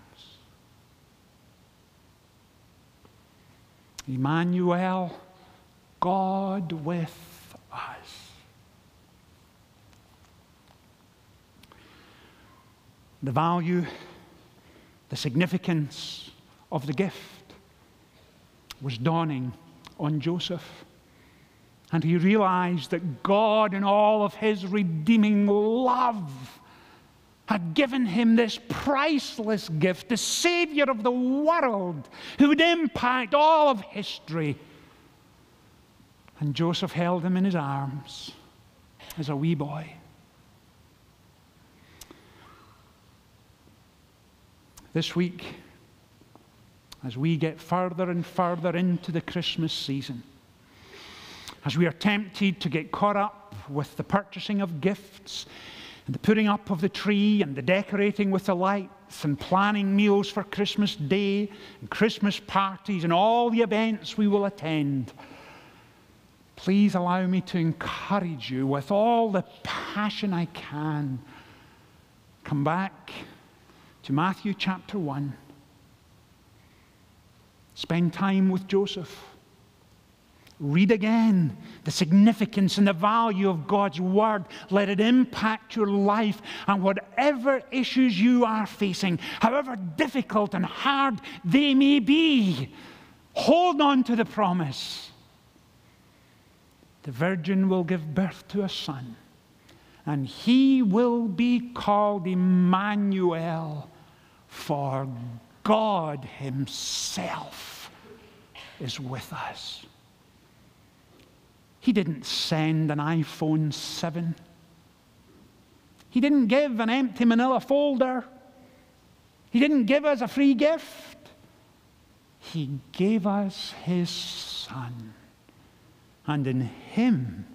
Emmanuel, 4.07 5.17
God 5.99 6.71
with 6.71 7.55
us. 7.71 8.31
The 13.23 13.31
value, 13.31 13.85
the 15.09 15.15
significance 15.15 16.29
of 16.71 16.85
the 16.85 16.93
gift 16.93 17.36
was 18.81 18.97
dawning 18.97 19.53
on 19.99 20.19
Joseph. 20.19 20.85
And 21.91 22.03
he 22.03 22.17
realized 22.17 22.91
that 22.91 23.23
God, 23.23 23.73
in 23.73 23.83
all 23.83 24.23
of 24.23 24.33
his 24.33 24.65
redeeming 24.65 25.47
love, 25.47 26.59
had 27.47 27.73
given 27.73 28.05
him 28.05 28.35
this 28.35 28.59
priceless 28.67 29.69
gift, 29.69 30.09
the 30.09 30.17
Savior 30.17 30.83
of 30.89 31.01
the 31.01 31.11
world, 31.11 32.09
who 32.39 32.49
would 32.49 32.59
impact 32.59 33.33
all 33.33 33.69
of 33.69 33.81
history. 33.81 34.57
And 36.39 36.53
Joseph 36.53 36.91
held 36.91 37.23
him 37.23 37.37
in 37.37 37.45
his 37.45 37.55
arms 37.55 38.31
as 39.17 39.29
a 39.29 39.35
wee 39.35 39.55
boy. 39.55 39.93
This 44.93 45.15
week, 45.15 45.45
as 47.07 47.15
we 47.15 47.37
get 47.37 47.57
further 47.57 48.11
and 48.11 48.25
further 48.25 48.75
into 48.75 49.13
the 49.13 49.21
Christmas 49.21 49.71
season. 49.71 50.21
As 51.63 51.77
we 51.77 51.85
are 51.85 51.93
tempted 51.93 52.59
to 52.59 52.67
get 52.67 52.91
caught 52.91 53.15
up 53.15 53.55
with 53.69 53.95
the 53.95 54.03
purchasing 54.03 54.59
of 54.59 54.81
gifts 54.81 55.45
and 56.05 56.13
the 56.13 56.19
putting 56.19 56.49
up 56.49 56.69
of 56.69 56.81
the 56.81 56.89
tree 56.89 57.41
and 57.41 57.55
the 57.55 57.61
decorating 57.61 58.29
with 58.29 58.47
the 58.47 58.55
lights 58.55 59.23
and 59.23 59.39
planning 59.39 59.95
meals 59.95 60.29
for 60.29 60.43
Christmas 60.43 60.97
Day 60.97 61.49
and 61.79 61.89
Christmas 61.89 62.41
parties 62.41 63.05
and 63.05 63.13
all 63.13 63.49
the 63.49 63.61
events 63.61 64.17
we 64.17 64.27
will 64.27 64.43
attend, 64.43 65.13
please 66.57 66.93
allow 66.93 67.25
me 67.25 67.39
to 67.39 67.57
encourage 67.57 68.51
you 68.51 68.67
with 68.67 68.91
all 68.91 69.31
the 69.31 69.45
passion 69.63 70.33
I 70.33 70.45
can. 70.47 71.19
Come 72.43 72.65
back 72.65 73.11
to 74.03 74.11
Matthew 74.11 74.53
chapter 74.53 74.99
1 74.99 75.46
Spend 77.77 78.11
time 78.11 78.49
with 78.49 78.65
Joseph. 78.67 79.23
Read 80.59 80.89
again 80.89 81.55
the 81.83 81.91
significance 81.91 82.79
and 82.79 82.87
the 82.87 82.91
value 82.91 83.47
of 83.47 83.67
God's 83.67 84.01
Word. 84.01 84.45
Let 84.71 84.89
it 84.89 84.99
impact 84.99 85.75
your 85.75 85.85
life 85.85 86.41
and 86.65 86.81
whatever 86.81 87.61
issues 87.69 88.19
you 88.19 88.45
are 88.45 88.65
facing, 88.65 89.19
however 89.41 89.75
difficult 89.75 90.55
and 90.55 90.65
hard 90.65 91.21
they 91.45 91.75
may 91.75 91.99
be. 91.99 92.73
Hold 93.33 93.79
on 93.79 94.03
to 94.05 94.15
the 94.15 94.25
promise. 94.25 95.11
The 97.03 97.11
virgin 97.11 97.69
will 97.69 97.83
give 97.83 98.15
birth 98.15 98.47
to 98.47 98.63
a 98.63 98.69
son, 98.69 99.15
and 100.03 100.25
he 100.25 100.81
will 100.81 101.27
be 101.27 101.71
called 101.75 102.25
Emmanuel, 102.25 103.87
for 104.47 105.07
God 105.67 106.23
Himself 106.37 107.91
is 108.79 109.01
with 109.01 109.33
us. 109.33 109.85
He 111.81 111.91
didn't 111.91 112.25
send 112.25 112.89
an 112.89 112.99
iPhone 112.99 113.73
7. 113.73 114.33
He 116.09 116.21
didn't 116.21 116.47
give 116.47 116.79
an 116.79 116.89
empty 116.89 117.25
manila 117.25 117.59
folder. 117.59 118.23
He 119.49 119.59
didn't 119.59 119.87
give 119.87 120.05
us 120.05 120.21
a 120.21 120.29
free 120.29 120.53
gift. 120.53 121.17
He 122.39 122.79
gave 122.93 123.27
us 123.27 123.73
His 123.83 124.09
Son, 124.09 125.13
and 126.25 126.47
in 126.47 126.61
Him 126.61 127.45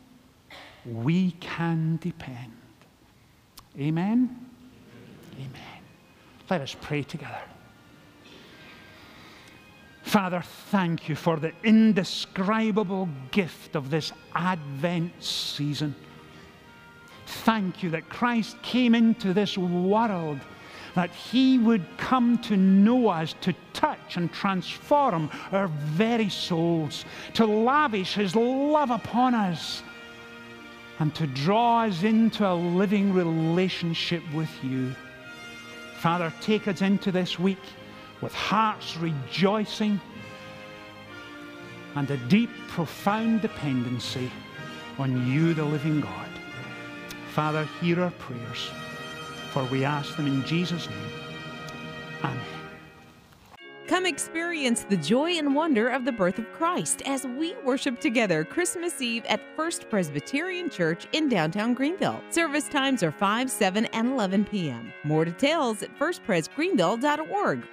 we 0.85 1.31
can 1.41 1.97
depend. 1.97 2.53
Amen? 3.81 4.51
Amen. 5.37 5.83
Let 6.51 6.61
us 6.61 6.77
pray 6.79 7.05
together. 7.05 7.41
Father, 10.03 10.43
thank 10.71 11.09
you 11.09 11.15
for 11.15 11.39
the 11.39 11.53
indescribable 11.63 13.09
gift 13.31 13.77
of 13.77 13.89
this 13.89 14.13
Advent 14.35 15.13
season. 15.23 15.95
Thank 17.27 17.83
you 17.83 17.91
that 17.91 18.09
Christ 18.09 18.61
came 18.63 18.95
into 18.95 19.33
this 19.33 19.57
world, 19.57 20.41
that 20.95 21.11
He 21.11 21.59
would 21.59 21.87
come 21.97 22.37
to 22.39 22.57
know 22.57 23.09
us, 23.09 23.35
to 23.41 23.55
touch 23.73 24.17
and 24.17 24.31
transform 24.33 25.31
our 25.51 25.69
very 25.69 26.29
souls, 26.29 27.05
to 27.35 27.47
lavish 27.47 28.15
His 28.15 28.37
love 28.37 28.91
upon 28.91 29.35
us, 29.35 29.83
and 30.99 31.15
to 31.15 31.27
draw 31.27 31.85
us 31.85 32.03
into 32.03 32.47
a 32.47 32.53
living 32.55 33.15
relationship 33.15 34.23
with 34.35 34.51
you. 34.63 34.95
Father, 35.99 36.33
take 36.41 36.69
us 36.69 36.83
into 36.83 37.13
this 37.13 37.39
week 37.39 37.63
with 38.23 38.33
hearts 38.33 38.97
rejoicing 38.97 40.01
and 41.97 42.11
a 42.11 42.17
deep, 42.29 42.51
profound 42.69 43.43
dependency 43.43 44.31
on 44.99 45.31
you, 45.31 45.53
the 45.53 45.65
living 45.65 46.01
God. 46.01 46.29
Father, 47.35 47.69
hear 47.81 48.01
our 48.01 48.11
prayers, 48.13 48.71
for 49.51 49.65
we 49.65 49.85
ask 49.85 50.17
them 50.17 50.27
in 50.27 50.43
Jesus' 50.45 50.89
name. 50.89 51.11
Amen. 52.25 52.41
Come 53.89 54.07
experience 54.07 54.85
the 54.85 54.97
joy 54.97 55.33
and 55.33 55.55
wonder 55.55 55.89
of 55.89 56.07
the 56.07 56.13
birth 56.13 56.39
of 56.39 56.51
Christ 56.53 57.03
as 57.05 57.27
we 57.27 57.55
worship 57.63 58.01
together 58.01 58.43
Christmas 58.43 59.03
Eve 59.03 59.25
at 59.27 59.41
First 59.55 59.91
Presbyterian 59.91 60.71
Church 60.71 61.07
in 61.13 61.29
downtown 61.29 61.75
Greenville. 61.75 62.23
Service 62.31 62.69
times 62.69 63.03
are 63.03 63.11
5, 63.11 63.51
7, 63.51 63.87
and 63.87 64.13
11 64.13 64.47
p.m. 64.47 64.93
More 65.05 65.27
details 65.27 65.83
at 65.83 65.99
firstpresgreenville.org 65.99 67.67